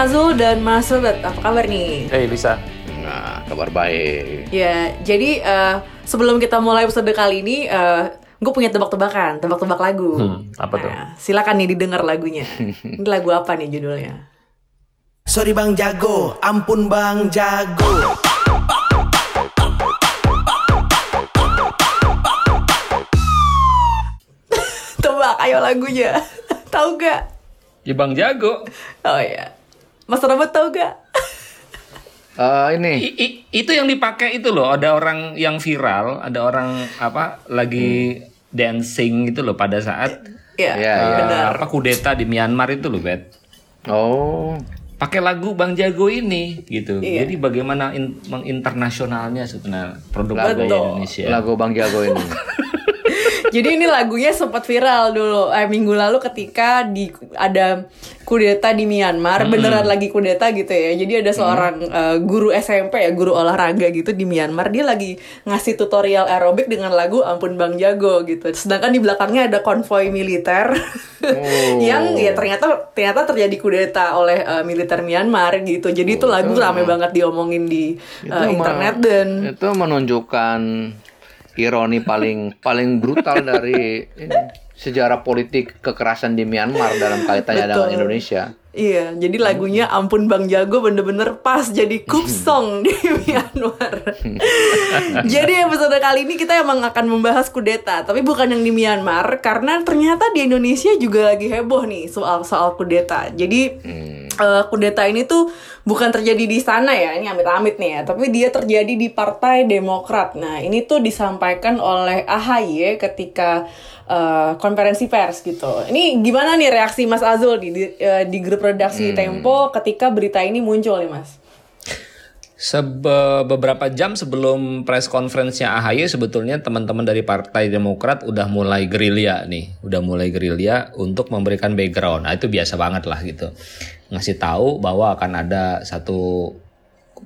[0.00, 2.08] Azul dan Mas Robert, apa kabar nih?
[2.08, 2.56] Hey Lisa.
[3.04, 4.48] Nah, kabar baik.
[4.48, 5.76] Ya, jadi eh,
[6.08, 7.68] sebelum kita mulai episode kali ini,
[8.40, 10.16] gue punya tebak-tebakan, tebak-tebak lagu.
[10.16, 10.88] Hmm, apa tuh?
[10.88, 12.48] Nah, silakan nih didengar lagunya.
[12.56, 14.24] Ini lagu apa nih judulnya?
[15.28, 18.16] Sorry Bang Jago, ampun Bang Jago.
[25.04, 26.24] Tebak, ayo lagunya.
[26.72, 27.28] tahu gak?
[27.84, 28.64] Ya Bang Jago.
[29.04, 29.59] Oh ya.
[30.10, 30.94] Mas Robert tahu gak?
[32.32, 34.66] Eh, ini I- i- itu yang dipakai itu loh.
[34.68, 40.24] Ada orang yang viral, ada orang apa lagi dancing itu loh pada saat
[40.56, 41.16] Iya, Iya, eh, iya.
[41.16, 41.50] benar.
[41.54, 43.32] apa kudeta di Myanmar itu loh, Bet.
[43.86, 44.58] oh
[44.96, 47.00] Pakai lagu Bang Jago ini gitu.
[47.00, 47.24] Iya.
[47.24, 50.60] Jadi bagaimana in- menginternasionalnya sebenarnya produk Lagu.
[50.60, 51.24] budaya Indonesia.
[51.26, 52.20] lagu Bang Jago ini.
[53.50, 57.90] Jadi ini lagunya sempat viral dulu eh, minggu lalu ketika di ada
[58.22, 60.94] kudeta di Myanmar, beneran lagi kudeta gitu ya.
[60.94, 65.74] Jadi ada seorang eh, guru SMP ya, guru olahraga gitu di Myanmar, dia lagi ngasih
[65.74, 68.48] tutorial aerobik dengan lagu Ampun Bang Jago gitu.
[68.54, 70.72] Sedangkan di belakangnya ada konvoy militer
[71.20, 71.76] Oh.
[71.88, 75.92] yang ya ternyata ternyata terjadi kudeta oleh eh, militer Myanmar gitu.
[75.92, 80.60] Jadi itu lagu rame banget diomongin di Itu internet dan itu menunjukkan
[81.60, 84.36] ironi paling paling brutal dari ini,
[84.80, 87.96] sejarah politik kekerasan di Myanmar dalam kaitannya dengan Betul.
[88.00, 88.42] Indonesia.
[88.70, 92.94] Iya, jadi lagunya Ampun Bang Jago bener-bener pas jadi kup song di
[93.26, 94.14] Myanmar.
[95.34, 99.82] jadi episode kali ini kita emang akan membahas kudeta, tapi bukan yang di Myanmar karena
[99.82, 103.28] ternyata di Indonesia juga lagi heboh nih soal soal kudeta.
[103.34, 103.60] Jadi
[104.38, 105.50] eh, kudeta ini tuh
[105.90, 110.38] bukan terjadi di sana ya, ini amit-amit nih ya, tapi dia terjadi di Partai Demokrat.
[110.38, 113.66] Nah, ini tuh disampaikan oleh AHY ketika
[114.06, 115.90] eh, konferensi pers gitu.
[115.90, 120.38] Ini gimana nih reaksi Mas Azul di di, eh, di grup redaksi Tempo ketika berita
[120.38, 121.49] ini muncul nih Mas?
[122.60, 129.48] Sebe- beberapa jam sebelum press conference-nya AHY sebetulnya teman-teman dari Partai Demokrat udah mulai gerilya
[129.48, 132.28] nih, udah mulai gerilya untuk memberikan background.
[132.28, 133.48] Nah, itu biasa banget lah gitu.
[134.12, 136.52] Ngasih tahu bahwa akan ada satu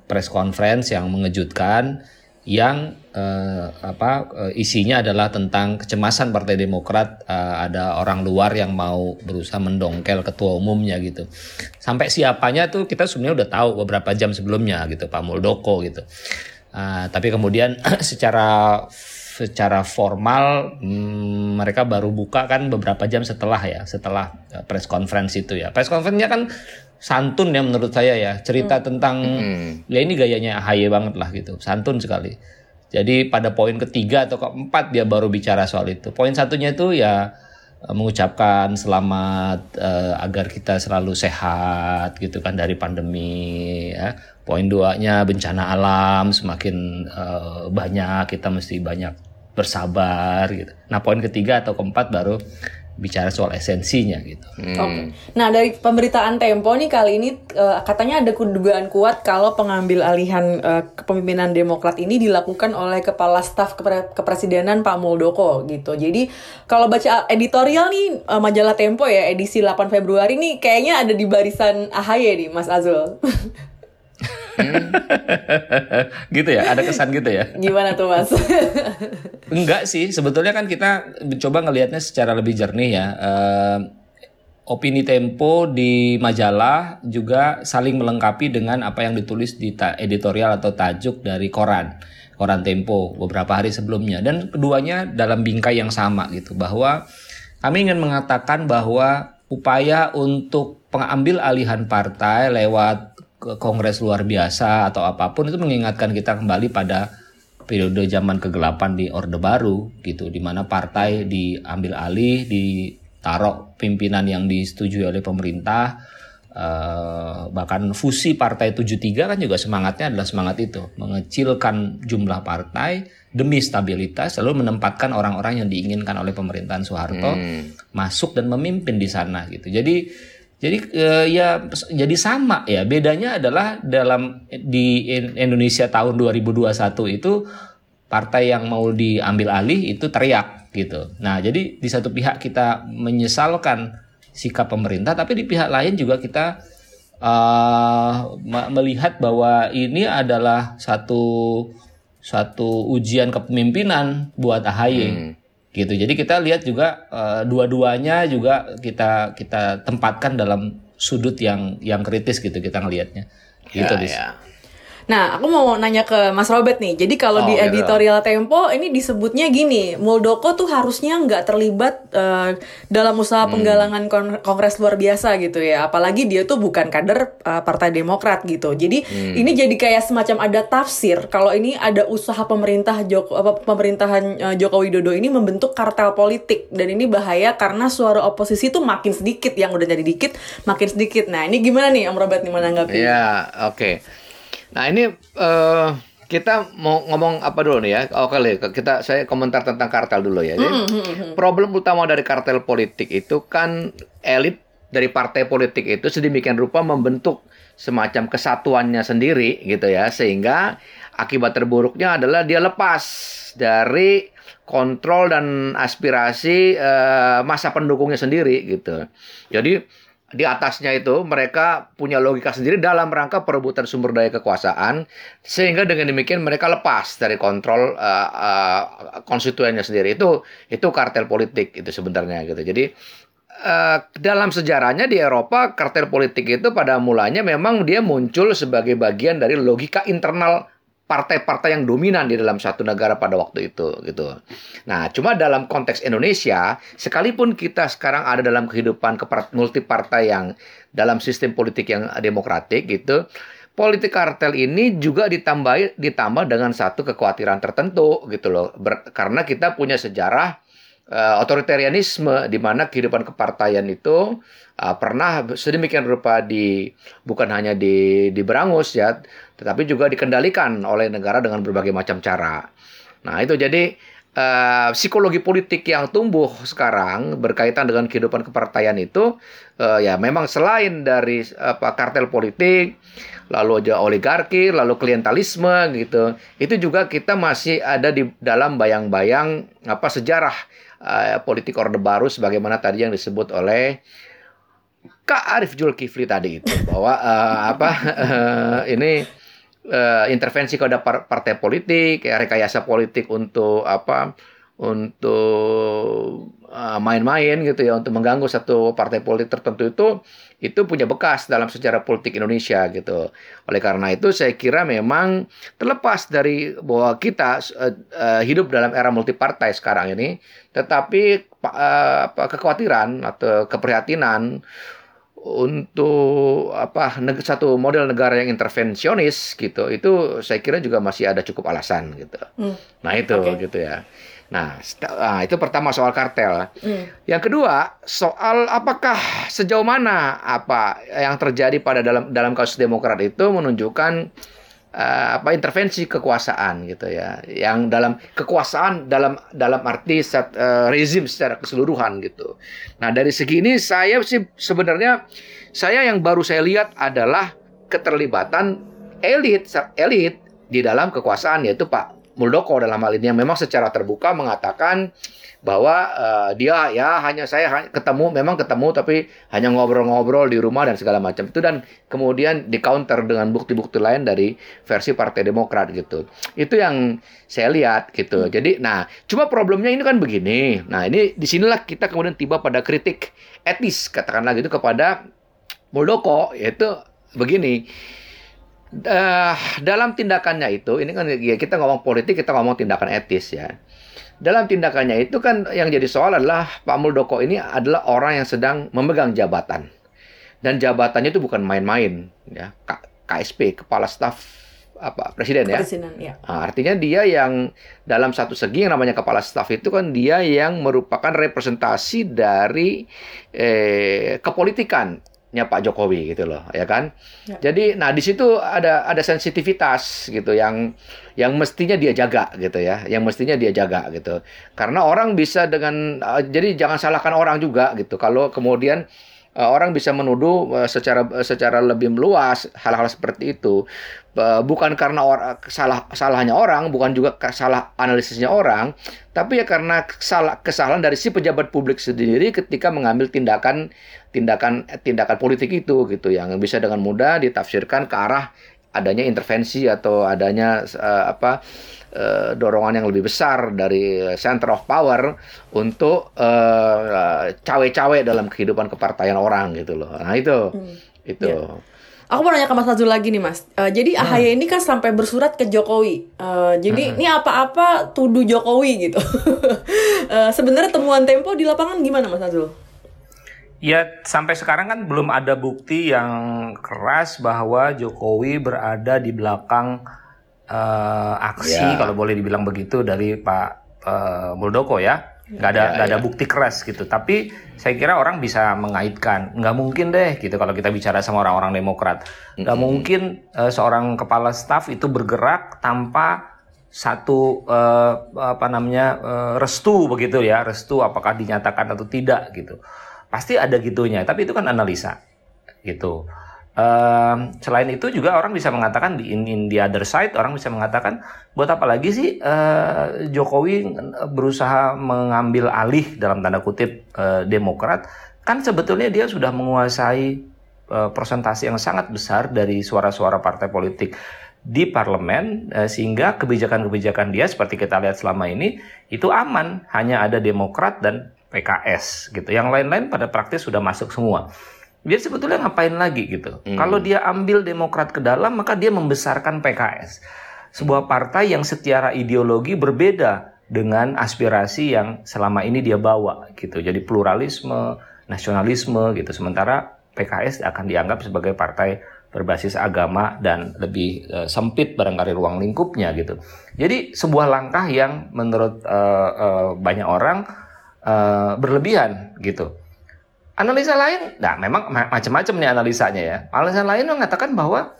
[0.06, 2.06] press conference yang mengejutkan
[2.44, 8.76] yang eh, apa eh, isinya adalah tentang kecemasan Partai Demokrat eh, ada orang luar yang
[8.76, 11.24] mau berusaha mendongkel ketua umumnya gitu.
[11.80, 16.04] Sampai siapanya tuh kita sebenarnya udah tahu beberapa jam sebelumnya gitu Pak Muldoko gitu.
[16.74, 18.82] Ah, tapi kemudian secara
[19.34, 25.38] secara formal hmm, mereka baru buka kan beberapa jam setelah ya setelah eh, press conference
[25.38, 25.70] itu ya.
[25.70, 26.50] Press conference-nya kan
[27.04, 29.20] santun ya menurut saya ya cerita tentang
[29.92, 32.32] ya ini gayanya AHY banget lah gitu santun sekali.
[32.94, 36.14] Jadi pada poin ketiga atau keempat dia baru bicara soal itu.
[36.14, 37.34] Poin satunya itu ya
[37.82, 44.14] eh, mengucapkan selamat eh, agar kita selalu sehat gitu kan dari pandemi ya.
[44.46, 49.12] Poin duanya bencana alam semakin eh, banyak kita mesti banyak
[49.58, 50.72] bersabar gitu.
[50.86, 52.38] Nah poin ketiga atau keempat baru
[52.94, 55.10] bicara soal esensinya gitu Oke.
[55.34, 60.62] Nah dari pemberitaan Tempo nih kali ini eh, katanya ada dugaan kuat kalau pengambil alihan
[60.62, 65.98] eh, kepemimpinan Demokrat ini dilakukan oleh kepala staf kepre- kepresidenan Pak Muldoko gitu.
[65.98, 66.30] Jadi
[66.70, 71.26] kalau baca editorial nih eh, majalah Tempo ya edisi 8 Februari nih kayaknya ada di
[71.26, 73.18] barisan AHY nih Mas Azul.
[76.36, 78.30] gitu ya ada kesan gitu ya Gimana tuh Mas?
[79.54, 83.06] Enggak sih, sebetulnya kan kita coba ngelihatnya secara lebih jernih ya.
[83.14, 83.78] Eh,
[84.64, 90.72] opini Tempo di majalah juga saling melengkapi dengan apa yang ditulis di ta- editorial atau
[90.72, 92.00] tajuk dari koran,
[92.40, 94.24] koran Tempo beberapa hari sebelumnya.
[94.24, 97.04] Dan keduanya dalam bingkai yang sama gitu, bahwa
[97.60, 103.13] kami ingin mengatakan bahwa upaya untuk pengambil alihan partai lewat
[103.60, 107.12] kongres luar biasa atau apa pun itu mengingatkan kita kembali pada
[107.64, 114.44] periode zaman kegelapan di Orde Baru gitu di mana partai diambil alih ditaruh pimpinan yang
[114.48, 115.96] disetujui oleh pemerintah
[116.52, 123.58] eh, bahkan fusi partai 73 kan juga semangatnya adalah semangat itu mengecilkan jumlah partai demi
[123.58, 127.34] stabilitas lalu menempatkan orang-orang yang diinginkan oleh pemerintahan Soeharto
[127.96, 129.72] masuk dan memimpin di sana gitu.
[129.72, 130.06] Jadi
[130.64, 131.48] jadi eh, ya
[131.92, 132.88] jadi sama ya.
[132.88, 136.72] Bedanya adalah dalam di In- Indonesia tahun 2021
[137.20, 137.44] itu
[138.08, 141.12] partai yang mau diambil alih itu teriak gitu.
[141.20, 143.92] Nah, jadi di satu pihak kita menyesalkan
[144.32, 146.58] sikap pemerintah tapi di pihak lain juga kita
[148.42, 151.22] me- melihat bahwa ini adalah satu
[152.24, 155.36] satu ujian kepemimpinan buat AHY
[155.74, 155.92] gitu.
[155.92, 162.38] Jadi kita lihat juga eh, dua-duanya juga kita kita tempatkan dalam sudut yang yang kritis
[162.38, 163.26] gitu kita ngelihatnya.
[163.74, 164.53] Gitu, Ya, ya.
[165.04, 166.96] Nah, aku mau nanya ke Mas Robert nih.
[166.96, 167.66] Jadi kalau Oh, di gitu.
[167.68, 172.56] editorial Tempo ini disebutnya gini, Muldoko tuh harusnya nggak terlibat eh,
[172.88, 175.92] dalam usaha penggalangan kon- kongres luar biasa gitu ya.
[175.92, 178.72] Apalagi dia tuh bukan kader eh, Partai Demokrat gitu.
[178.72, 179.04] Jadi
[179.36, 184.54] ini jadi kayak semacam ada tafsir kalau ini ada usaha pemerintah Joko apa pemerintahan eh,
[184.56, 189.52] Joko Widodo ini membentuk kartel politik dan ini bahaya karena suara oposisi tuh makin sedikit
[189.52, 190.32] yang udah jadi dikit
[190.64, 191.28] makin sedikit.
[191.28, 192.96] Nah, ini gimana nih Om Robert nih menanggapi?
[192.96, 193.24] Iya,
[193.68, 194.23] oke.
[194.74, 195.88] Nah ini eh,
[196.26, 198.00] kita mau ngomong apa dulu nih ya?
[198.26, 200.58] Oke, Le, kita saya komentar tentang kartel dulu ya.
[200.58, 200.78] Jadi,
[201.38, 203.94] problem utama dari kartel politik itu kan
[204.24, 204.58] elit
[204.90, 210.78] dari partai politik itu sedemikian rupa membentuk semacam kesatuannya sendiri gitu ya, sehingga
[211.14, 213.02] akibat terburuknya adalah dia lepas
[213.54, 214.30] dari
[214.64, 219.06] kontrol dan aspirasi eh, masa pendukungnya sendiri gitu.
[219.52, 219.84] Jadi
[220.34, 225.06] di atasnya itu mereka punya logika sendiri dalam rangka perebutan sumber daya kekuasaan
[225.46, 228.82] sehingga dengan demikian mereka lepas dari kontrol uh, uh,
[229.22, 230.18] konstituennya sendiri.
[230.18, 232.60] Itu itu kartel politik itu sebenarnya gitu.
[232.66, 232.84] Jadi
[233.62, 239.38] uh, dalam sejarahnya di Eropa kartel politik itu pada mulanya memang dia muncul sebagai bagian
[239.38, 240.73] dari logika internal
[241.04, 244.40] partai-partai yang dominan di dalam satu negara pada waktu itu gitu.
[244.88, 250.56] Nah, cuma dalam konteks Indonesia, sekalipun kita sekarang ada dalam kehidupan kepart- multipartai yang
[250.96, 253.28] dalam sistem politik yang demokratik gitu,
[253.76, 258.72] politik kartel ini juga ditambah ditambah dengan satu kekhawatiran tertentu gitu loh.
[258.72, 260.56] Ber- karena kita punya sejarah
[261.12, 264.40] eh, otoritarianisme di mana kehidupan kepartaian itu
[264.78, 266.90] uh, pernah sedemikian rupa di
[267.22, 269.22] bukan hanya di diberangus ya,
[269.54, 272.66] tetapi juga dikendalikan oleh negara dengan berbagai macam cara.
[273.24, 273.94] Nah, itu jadi
[274.34, 279.38] eh, psikologi politik yang tumbuh sekarang berkaitan dengan kehidupan kepartaian itu
[279.78, 282.98] eh, ya memang selain dari apa kartel politik
[283.52, 286.34] lalu aja oligarki, lalu klientelisme gitu.
[286.56, 290.56] Itu juga kita masih ada di dalam bayang-bayang apa sejarah
[291.00, 294.00] eh, politik Orde Baru sebagaimana tadi yang disebut oleh
[295.24, 297.90] Kak Arif Julkifli tadi itu bahwa eh, apa
[298.24, 299.12] eh, ini
[299.88, 304.32] eh, intervensi kepada par- partai politik, ya, rekayasa politik untuk apa
[304.74, 310.06] untuk eh, main-main gitu ya untuk mengganggu satu partai politik tertentu itu
[310.58, 313.28] itu punya bekas dalam sejarah politik Indonesia gitu.
[313.68, 315.46] Oleh karena itu saya kira memang
[315.78, 320.40] terlepas dari bahwa kita eh, eh, hidup dalam era multipartai sekarang ini,
[320.74, 324.60] tetapi apa kekhawatiran atau keprihatinan
[325.44, 331.44] untuk apa neg- satu model negara yang intervensionis gitu itu saya kira juga masih ada
[331.44, 332.40] cukup alasan gitu.
[332.56, 332.74] Hmm.
[333.04, 333.60] Nah itu Oke.
[333.60, 334.08] gitu ya.
[334.48, 336.68] Nah, st- ah, itu pertama soal kartel.
[336.80, 337.04] Hmm.
[337.24, 339.16] Yang kedua, soal apakah
[339.48, 344.30] sejauh mana apa yang terjadi pada dalam dalam kasus Demokrat itu menunjukkan
[344.94, 347.42] eh, apa intervensi kekuasaan gitu ya.
[347.44, 352.54] Yang dalam kekuasaan dalam dalam arti set, eh, rezim secara keseluruhan gitu.
[353.02, 355.26] Nah, dari segi ini saya sih sebenarnya
[355.74, 357.50] saya yang baru saya lihat adalah
[357.90, 358.78] keterlibatan
[359.18, 359.66] elit
[359.98, 360.38] elit
[360.70, 365.14] di dalam kekuasaan yaitu Pak Muldoko dalam hal ini yang memang secara terbuka mengatakan
[365.64, 369.16] bahwa eh, dia ya hanya saya ketemu memang ketemu tapi
[369.48, 371.58] hanya ngobrol-ngobrol di rumah dan segala macam itu.
[371.64, 371.80] Dan
[372.12, 374.52] kemudian di counter dengan bukti-bukti lain dari
[374.84, 376.28] versi Partai Demokrat gitu.
[376.52, 377.16] Itu yang
[377.48, 378.44] saya lihat gitu.
[378.52, 380.84] Jadi nah cuma problemnya ini kan begini.
[380.84, 383.32] Nah ini di sinilah kita kemudian tiba pada kritik
[383.64, 385.24] etis katakanlah gitu kepada
[385.94, 386.92] Muldoko yaitu
[387.34, 387.88] begini
[389.02, 393.74] Eh, dalam tindakannya itu, ini kan ya kita ngomong politik, kita ngomong tindakan etis ya.
[394.38, 398.92] Dalam tindakannya itu kan yang jadi soal adalah Pak Muldoko ini adalah orang yang sedang
[398.94, 399.90] memegang jabatan.
[400.62, 402.70] Dan jabatannya itu bukan main-main ya.
[402.86, 405.82] K- KSP, Kepala Staf apa Presiden ya.
[405.82, 406.38] Presiden, ya.
[406.46, 407.74] Nah, artinya dia yang
[408.06, 413.04] dalam satu segi yang namanya kepala staf itu kan dia yang merupakan representasi dari
[413.50, 414.38] eh,
[415.54, 417.14] kepolitikannya Pak Jokowi gitu loh, ya kan?
[417.46, 417.70] Ya.
[417.70, 420.92] Jadi, nah di situ ada ada sensitivitas gitu yang
[421.38, 424.42] yang mestinya dia jaga gitu ya, yang mestinya dia jaga gitu.
[424.74, 428.18] Karena orang bisa dengan eh, jadi jangan salahkan orang juga gitu.
[428.18, 429.06] Kalau kemudian
[429.62, 433.86] orang bisa menuduh eh, secara secara lebih meluas hal-hal seperti itu.
[434.34, 438.90] Eh, bukan karena orang salah salahnya orang, bukan juga salah analisisnya orang,
[439.30, 443.94] tapi ya karena salah kesalahan dari si pejabat publik sendiri ketika mengambil tindakan
[444.34, 446.34] tindakan tindakan politik itu gitu.
[446.34, 448.50] Yang bisa dengan mudah ditafsirkan ke arah
[448.94, 451.62] adanya intervensi atau adanya uh, apa
[452.14, 455.34] uh, dorongan yang lebih besar dari center of power
[455.74, 460.14] untuk uh, cawe-cawe dalam kehidupan kepartaian orang gitu loh.
[460.14, 460.96] Nah itu hmm.
[461.26, 461.50] itu.
[461.50, 461.92] Yeah.
[462.24, 463.68] Aku mau nanya ke Mas Azul lagi nih Mas.
[463.76, 464.22] Uh, jadi hmm.
[464.24, 466.24] AHY ini kan sampai bersurat ke Jokowi.
[466.40, 467.14] Uh, jadi hmm.
[467.20, 469.20] ini apa-apa tuduh Jokowi gitu.
[470.32, 472.72] uh, Sebenarnya temuan Tempo di lapangan gimana Mas Azul?
[473.84, 480.00] Ya sampai sekarang kan belum ada bukti yang keras bahwa Jokowi berada di belakang
[480.70, 481.98] uh, aksi yeah.
[482.00, 483.68] kalau boleh dibilang begitu dari Pak
[484.04, 485.32] uh, Muldoko ya.
[485.44, 487.04] Nggak ada ya, nggak ya, ada bukti keras gitu.
[487.04, 489.52] Tapi saya kira orang bisa mengaitkan.
[489.52, 492.24] Nggak mungkin deh gitu kalau kita bicara sama orang-orang Demokrat.
[492.56, 492.80] Nggak mm -hmm.
[492.80, 493.20] mungkin
[493.52, 496.56] uh, seorang kepala staf itu bergerak tanpa
[496.88, 500.64] satu uh, apa namanya uh, restu begitu ya.
[500.64, 502.80] Restu apakah dinyatakan atau tidak gitu.
[503.28, 505.20] Pasti ada gitunya tapi itu kan analisa
[505.84, 506.24] gitu
[506.74, 510.66] Uh, selain itu juga orang bisa mengatakan di in, in the other side orang bisa
[510.74, 511.22] mengatakan
[511.54, 513.94] buat apa lagi sih uh, Jokowi
[514.34, 518.10] berusaha mengambil alih dalam tanda kutip uh, Demokrat?
[518.42, 520.42] Kan sebetulnya dia sudah menguasai
[520.90, 524.18] uh, persentase yang sangat besar dari suara-suara partai politik
[524.58, 528.82] di parlemen uh, sehingga kebijakan-kebijakan dia seperti kita lihat selama ini
[529.14, 529.86] itu aman.
[529.94, 532.50] Hanya ada Demokrat dan PKS gitu.
[532.50, 534.50] Yang lain-lain pada praktis sudah masuk semua
[535.04, 536.64] dia sebetulnya ngapain lagi gitu.
[536.64, 536.80] Hmm.
[536.80, 540.24] Kalau dia ambil Demokrat ke dalam, maka dia membesarkan PKS.
[540.74, 546.80] Sebuah partai yang secara ideologi berbeda dengan aspirasi yang selama ini dia bawa gitu.
[546.80, 549.30] Jadi pluralisme, nasionalisme gitu.
[549.30, 552.00] Sementara PKS akan dianggap sebagai partai
[552.34, 556.42] berbasis agama dan lebih uh, sempit barangkali ruang lingkupnya gitu.
[556.74, 560.42] Jadi sebuah langkah yang menurut uh, uh, banyak orang
[561.06, 562.74] uh, berlebihan gitu.
[563.54, 566.38] Analisa lain, nah memang macam-macam nih analisanya ya.
[566.50, 567.94] Analisa lain mengatakan bahwa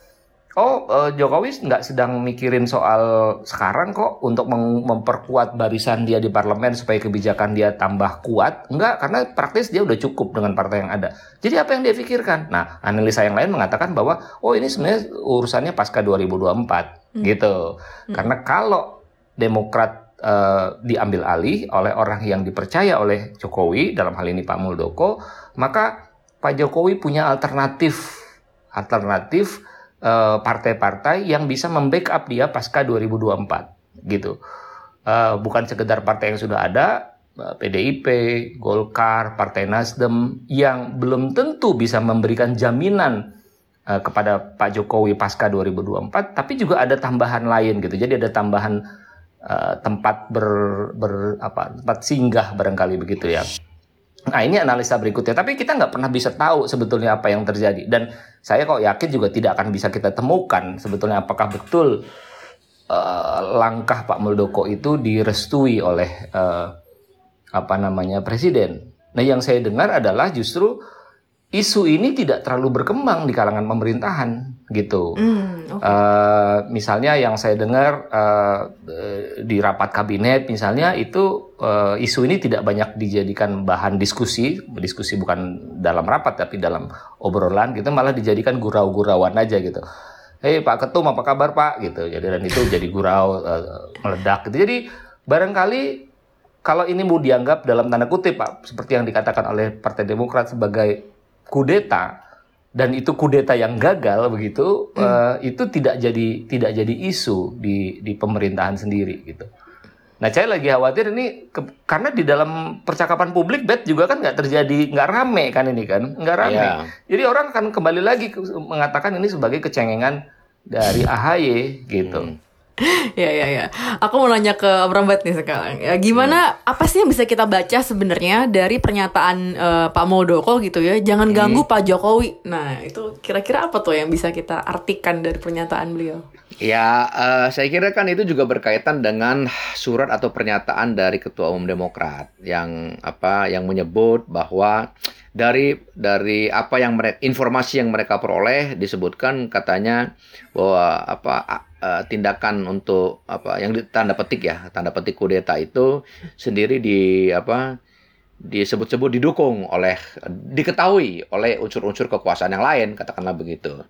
[0.58, 6.74] oh uh, Jokowi nggak sedang mikirin soal sekarang kok untuk memperkuat barisan dia di parlemen
[6.74, 8.66] supaya kebijakan dia tambah kuat.
[8.66, 11.14] Enggak, karena praktis dia udah cukup dengan partai yang ada.
[11.38, 12.50] Jadi apa yang dia pikirkan?
[12.50, 17.22] Nah, analisa yang lain mengatakan bahwa oh ini sebenarnya urusannya pasca 2024 hmm.
[17.22, 17.78] gitu.
[17.78, 18.14] Hmm.
[18.14, 24.46] Karena kalau Demokrat uh, diambil alih oleh orang yang dipercaya oleh Jokowi dalam hal ini
[24.46, 25.18] Pak Muldoko
[25.54, 28.24] maka Pak Jokowi punya alternatif
[28.74, 29.62] alternatif
[30.02, 34.42] eh, partai-partai yang bisa membackup dia pasca 2024 gitu.
[35.04, 38.06] Uh, bukan sekedar partai yang sudah ada, eh, PDIP,
[38.56, 43.36] Golkar, Partai Nasdem yang belum tentu bisa memberikan jaminan
[43.84, 48.00] uh, kepada Pak Jokowi pasca 2024, tapi juga ada tambahan lain gitu.
[48.00, 48.80] Jadi ada tambahan
[49.44, 50.48] uh, tempat ber,
[50.96, 53.44] ber apa tempat singgah barangkali begitu ya.
[54.24, 57.84] Nah ini analisa berikutnya, tapi kita nggak pernah bisa tahu sebetulnya apa yang terjadi.
[57.84, 58.08] Dan
[58.40, 62.08] saya kok yakin juga tidak akan bisa kita temukan sebetulnya apakah betul
[62.88, 66.72] uh, langkah Pak Muldoko itu direstui oleh uh,
[67.52, 68.96] apa namanya presiden.
[69.14, 70.80] Nah yang saya dengar adalah justru
[71.54, 74.30] isu ini tidak terlalu berkembang di kalangan pemerintahan
[74.74, 75.14] gitu.
[75.14, 75.86] Mm, okay.
[75.86, 78.74] uh, eh, misalnya yang saya dengar uh,
[79.38, 85.78] di rapat kabinet misalnya itu uh, isu ini tidak banyak dijadikan bahan diskusi, diskusi bukan
[85.78, 86.90] dalam rapat tapi dalam
[87.22, 89.78] obrolan gitu malah dijadikan gurau-gurauan aja gitu.
[90.42, 92.10] Hei Pak Ketum apa kabar Pak gitu.
[92.10, 94.66] Jadi dan itu jadi gurau uh, meledak gitu.
[94.66, 94.90] Jadi
[95.22, 96.10] barangkali
[96.66, 101.13] kalau ini mau dianggap dalam tanda kutip Pak seperti yang dikatakan oleh Partai Demokrat sebagai
[101.54, 102.26] kudeta
[102.74, 104.98] dan itu kudeta yang gagal begitu hmm.
[104.98, 109.46] uh, itu tidak jadi tidak jadi isu di di pemerintahan sendiri gitu.
[110.18, 114.42] Nah saya lagi khawatir ini ke, karena di dalam percakapan publik bet juga kan nggak
[114.42, 116.66] terjadi nggak rame kan ini kan nggak rame.
[116.66, 116.82] Yeah.
[117.14, 120.26] Jadi orang akan kembali lagi ke, mengatakan ini sebagai kecengengan
[120.66, 122.20] dari AHY gitu.
[122.26, 122.42] Hmm.
[123.20, 123.64] ya ya ya.
[124.02, 125.78] Aku mau nanya ke Bram nih sekarang.
[125.78, 126.74] Ya, gimana hmm.
[126.74, 130.98] apa sih yang bisa kita baca sebenarnya dari pernyataan uh, Pak Muldoko gitu ya?
[130.98, 131.36] Jangan hmm.
[131.36, 132.42] ganggu Pak Jokowi.
[132.50, 136.18] Nah, itu kira-kira apa tuh yang bisa kita artikan dari pernyataan beliau?
[136.58, 141.66] Ya, uh, saya kira kan itu juga berkaitan dengan surat atau pernyataan dari Ketua Umum
[141.66, 144.94] Demokrat yang apa yang menyebut bahwa
[145.34, 150.14] dari dari apa yang mereka informasi yang mereka peroleh disebutkan katanya
[150.54, 151.34] bahwa apa
[151.82, 156.06] uh, tindakan untuk apa yang tanda petik ya tanda petik kudeta itu
[156.38, 157.82] sendiri di apa
[158.38, 159.98] disebut-sebut didukung oleh
[160.28, 163.82] diketahui oleh unsur-unsur kekuasaan yang lain katakanlah begitu.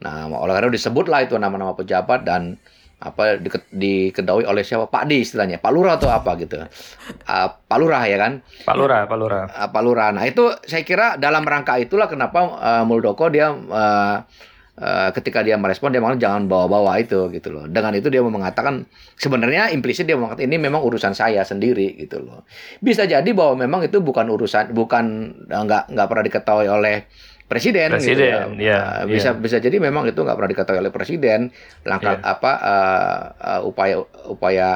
[0.00, 2.56] Nah, oleh karena disebutlah itu nama-nama pejabat dan
[2.98, 4.90] apa di, diketahui oleh siapa?
[4.90, 5.62] Pak Di istilahnya.
[5.62, 6.58] Pak Lurah atau apa gitu.
[6.58, 8.42] Uh, Pak Lurah ya kan?
[8.66, 9.44] Pak Lurah Pak Lurah.
[9.46, 10.08] Uh, Pak Lurah.
[10.10, 14.26] Nah itu saya kira dalam rangka itulah kenapa uh, Muldoko dia uh,
[14.78, 17.64] eh, ketika dia merespon dia mengatakan jangan bawa-bawa itu gitu loh.
[17.66, 18.86] Dengan itu dia mau mengatakan
[19.18, 22.46] sebenarnya implisit dia mengatakan ini memang urusan saya sendiri gitu loh.
[22.78, 27.10] Bisa jadi bahwa memang itu bukan urusan bukan nggak nggak pernah diketahui oleh
[27.48, 29.34] presiden, gitu Presiden, ya, Eh, bisa ya.
[29.34, 31.48] bisa jadi memang itu nggak pernah diketahui oleh presiden
[31.82, 32.24] langkah Ya.
[32.28, 33.18] apa eh,
[33.50, 34.68] eh, upaya upaya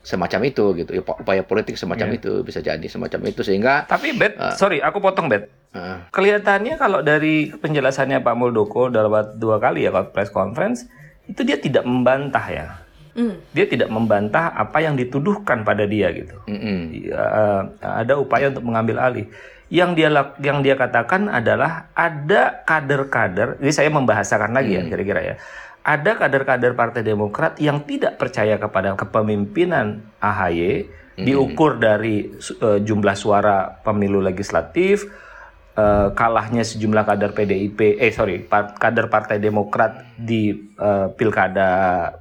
[0.00, 2.16] semacam itu gitu upa- upaya politik semacam Ya.
[2.16, 5.48] itu bisa jadi semacam itu sehingga Tapi Bet, sorry, aku potong Bet.
[5.72, 10.84] eh, Kelihatannya kalau dari penjelasannya Pak Muldoko dalam dua kali ya press conference
[11.24, 12.66] itu dia tidak membantah ya.
[13.10, 13.42] Hmm.
[13.50, 16.36] Dia tidak membantah apa yang dituduhkan pada dia gitu.
[16.44, 16.78] mm-mm.
[17.04, 19.26] Ya, eh, ada upaya untuk mengambil alih.
[19.70, 20.08] Yang dia
[20.42, 23.62] yang dia katakan adalah ada kader-kader.
[23.62, 25.34] Ini saya membahasakan lagi ya kira-kira ya.
[25.80, 30.90] Ada kader-kader Partai Demokrat yang tidak percaya kepada kepemimpinan AHY
[31.24, 35.08] diukur dari eh, jumlah suara pemilu legislatif,
[35.76, 41.70] eh, kalahnya sejumlah kader PDIP, eh sorry, par- kader Partai Demokrat di eh, pilkada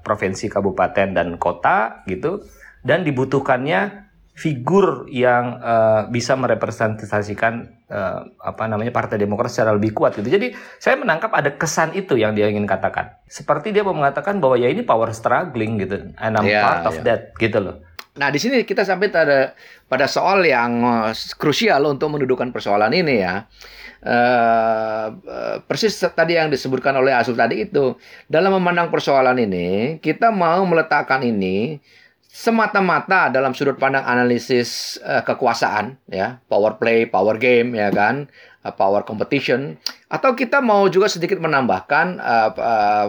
[0.04, 2.44] provinsi, kabupaten dan kota gitu,
[2.84, 7.54] dan dibutuhkannya figur yang eh, bisa merepresentasikan
[7.92, 10.32] eh, apa namanya Partai Demokrat secara lebih kuat gitu.
[10.32, 13.20] Jadi saya menangkap ada kesan itu yang dia ingin katakan.
[13.28, 16.96] Seperti dia mau mengatakan bahwa ya ini power struggling gitu, and I'm Ya, part of
[17.00, 17.04] ya.
[17.04, 17.76] that gitu loh.
[18.20, 19.54] Nah, di sini kita sampai pada
[19.88, 23.44] pada soal yang eh, krusial untuk mendudukan persoalan ini ya.
[24.00, 25.08] Eh,
[25.68, 28.00] persis tadi yang disebutkan oleh Asul tadi itu
[28.32, 31.84] dalam memandang persoalan ini kita mau meletakkan ini
[32.30, 36.38] semata-mata dalam sudut pandang analisis eh, kekuasaan ya.
[36.46, 38.30] Power play power game ya kan?
[38.62, 39.82] Eh, power competition.
[40.14, 43.08] Atau kita mau juga sedikit menambahkan eh, eh,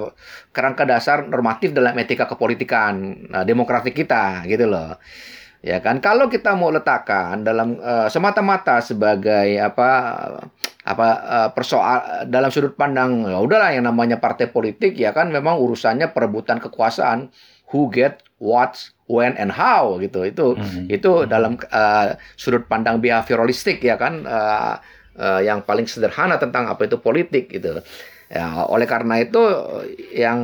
[0.56, 4.96] kerangka dasar normatif dalam etika kepolitikan eh, demokratik kita gitu loh.
[5.60, 6.00] Ya kan?
[6.00, 9.90] Kalau kita mau letakkan dalam eh, semata-mata sebagai apa
[10.80, 15.28] apa eh, persoal dalam sudut pandang ya udahlah yang namanya partai politik ya kan?
[15.28, 17.28] Memang urusannya perebutan kekuasaan.
[17.70, 18.74] Who get what
[19.10, 20.22] when and how gitu.
[20.22, 20.54] Itu
[20.86, 24.22] itu dalam eh, sudut pandang behavioralistik ya kan?
[24.22, 24.74] Eh,
[25.18, 27.82] eh, yang paling sederhana tentang apa itu politik gitu.
[28.30, 29.42] Ya oleh karena itu
[30.14, 30.38] yang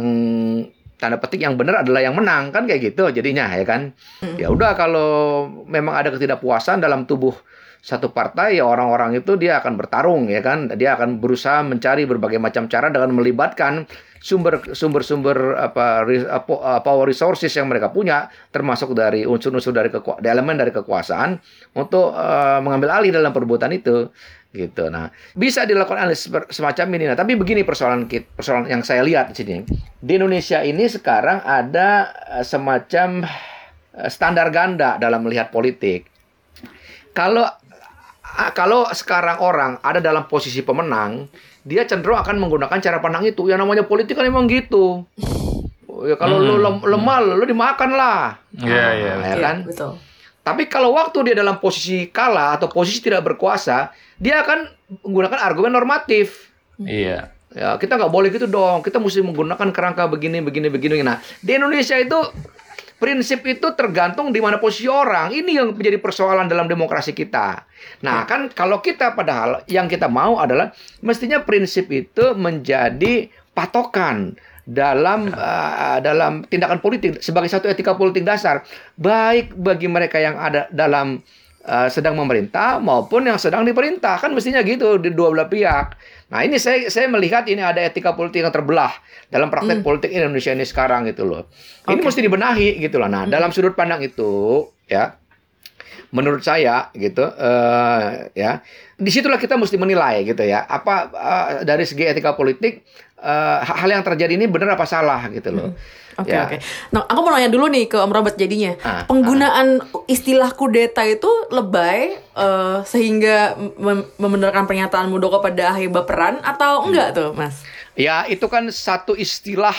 [0.98, 3.94] tanda petik yang benar adalah yang menang kan kayak gitu jadinya ya kan?
[4.34, 7.38] Ya udah kalau memang ada ketidakpuasan dalam tubuh
[7.86, 10.74] satu partai ya orang-orang itu dia akan bertarung ya kan?
[10.74, 13.86] Dia akan berusaha mencari berbagai macam cara dengan melibatkan
[14.20, 19.88] sumber sumber-sumber apa ri- apa, uh, power resources yang mereka punya termasuk dari unsur-unsur dari
[19.88, 21.38] keku- elemen dari kekuasaan
[21.76, 24.10] untuk uh, mengambil alih dalam perbuatan itu
[24.54, 24.88] gitu.
[24.88, 27.04] Nah bisa dilakukan analisis semacam ini.
[27.12, 29.56] Nah tapi begini persoalan persoalan yang saya lihat di sini.
[30.00, 33.24] Di Indonesia ini sekarang ada uh, semacam
[34.12, 36.08] standar ganda dalam melihat politik.
[37.16, 37.48] Kalau
[38.52, 41.24] kalau sekarang orang ada dalam posisi pemenang,
[41.66, 43.50] dia cenderung akan menggunakan cara pandang itu.
[43.50, 45.02] Yang namanya politik kan emang gitu.
[46.06, 48.38] Ya kalau lu lem- lemah, lu dimakan lah.
[48.54, 49.12] Iya, iya.
[49.18, 49.56] Nah, ya Iya, kan?
[49.66, 49.92] betul.
[50.46, 54.70] Tapi kalau waktu dia dalam posisi kalah atau posisi tidak berkuasa, dia akan
[55.02, 56.54] menggunakan argumen normatif.
[56.78, 57.34] Iya.
[57.50, 58.84] Ya, kita nggak boleh gitu dong.
[58.84, 61.02] Kita mesti menggunakan kerangka begini, begini, begini.
[61.02, 62.14] Nah, di Indonesia itu
[62.96, 65.32] prinsip itu tergantung di mana posisi orang.
[65.32, 67.68] Ini yang menjadi persoalan dalam demokrasi kita.
[68.04, 70.72] Nah, kan kalau kita padahal yang kita mau adalah
[71.04, 78.66] mestinya prinsip itu menjadi patokan dalam uh, dalam tindakan politik sebagai satu etika politik dasar
[78.98, 81.22] baik bagi mereka yang ada dalam
[81.66, 85.98] uh, sedang memerintah maupun yang sedang diperintah kan mestinya gitu di dua belah pihak.
[86.30, 88.94] Nah ini saya saya melihat ini ada etika politik yang terbelah
[89.28, 91.50] dalam praktek politik Indonesia ini sekarang gitu loh.
[91.90, 93.10] Ini mesti dibenahi gitu loh.
[93.10, 95.18] Nah dalam sudut pandang itu ya
[96.14, 98.62] menurut saya gitu eh ya
[98.96, 103.88] di situlah kita mesti menilai gitu ya apa eh, dari segi etika politik eh, hal
[103.88, 105.70] yang terjadi ini benar apa salah gitu loh.
[106.16, 106.48] Oke Ya.
[106.48, 106.56] oke.
[106.90, 108.72] Nah, aku mau nanya dulu nih ke Om Robert jadinya.
[108.80, 116.40] Ah, Penggunaan istilah kudeta itu lebay eh, sehingga mem- membenarkan pernyataan Muldoko pada akhir baperan
[116.40, 117.60] atau enggak tuh, Mas?
[117.92, 119.76] Ya, itu kan satu istilah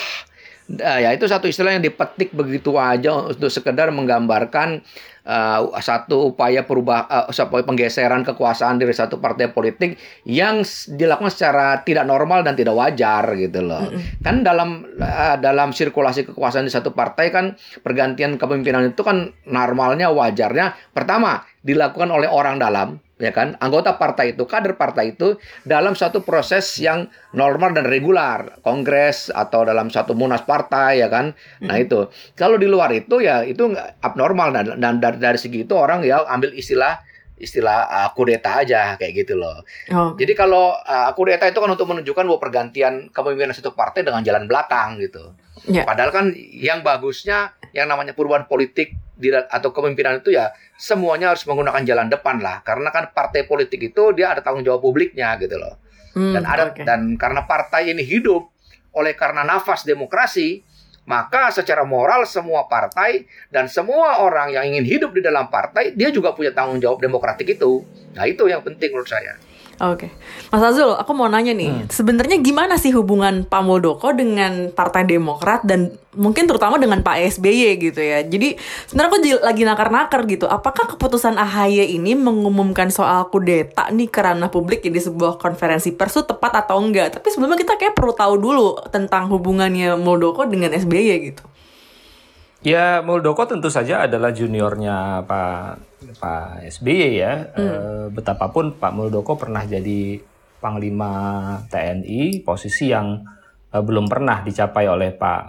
[0.69, 4.85] eh, ya itu satu istilah yang dipetik begitu aja untuk sekedar menggambarkan
[5.27, 10.63] eh, satu upaya perubah upaya penggeseran kekuasaan dari satu partai politik yang
[10.95, 13.91] dilakukan secara tidak normal dan tidak wajar gitu loh.
[14.23, 20.07] Kan dalam eh, dalam sirkulasi kekuasaan di satu partai kan pergantian kepemimpinan itu kan normalnya
[20.09, 25.97] wajarnya pertama dilakukan oleh orang dalam ya kan anggota partai itu kader partai itu dalam
[25.97, 31.33] satu proses yang normal dan regular kongres atau dalam satu munas partai ya kan
[31.65, 33.73] nah itu kalau di luar itu ya itu
[34.05, 37.01] abnormal dan, dan dari, dari segi itu orang ya ambil istilah
[37.37, 39.61] istilah uh, kudeta aja kayak gitu loh.
[39.93, 40.17] Oh.
[40.17, 44.49] Jadi kalau uh, kudeta itu kan untuk menunjukkan bahwa pergantian kepemimpinan satu partai dengan jalan
[44.49, 45.37] belakang gitu.
[45.69, 45.85] Ya.
[45.85, 51.45] Padahal kan yang bagusnya yang namanya perubahan politik di, atau kepemimpinan itu ya semuanya harus
[51.45, 55.61] menggunakan jalan depan lah karena kan partai politik itu dia ada tanggung jawab publiknya gitu
[55.61, 55.77] loh.
[56.17, 56.81] Hmm, dan ada oke.
[56.81, 58.49] dan karena partai ini hidup
[58.97, 60.65] oleh karena nafas demokrasi
[61.07, 66.09] maka secara moral semua partai dan semua orang yang ingin hidup di dalam partai dia
[66.09, 67.85] juga punya tanggung jawab demokratik itu
[68.17, 69.37] nah itu yang penting menurut saya
[69.77, 70.09] Oke,
[70.49, 71.85] Mas Azul, aku mau nanya nih, Hmm.
[71.85, 77.77] sebenarnya gimana sih hubungan Pak Muldoko dengan Partai Demokrat dan mungkin terutama dengan Pak SBY
[77.77, 78.25] gitu ya?
[78.25, 78.57] Jadi
[78.89, 84.49] sebenarnya aku lagi nakar-nakar gitu, apakah keputusan AHY ini mengumumkan soal kudeta nih ke ranah
[84.49, 87.21] publik di sebuah konferensi pers itu tepat atau enggak?
[87.21, 91.45] Tapi sebelumnya kita kayak perlu tahu dulu tentang hubungannya Muldoko dengan SBY gitu.
[92.65, 97.33] Ya Muldoko tentu saja adalah juniornya Pak Pak SBY ya.
[97.57, 100.21] Eh, betapapun Pak Muldoko pernah jadi
[100.57, 101.11] Panglima
[101.69, 103.21] TNI, posisi yang
[103.73, 105.41] eh, belum pernah dicapai oleh Pak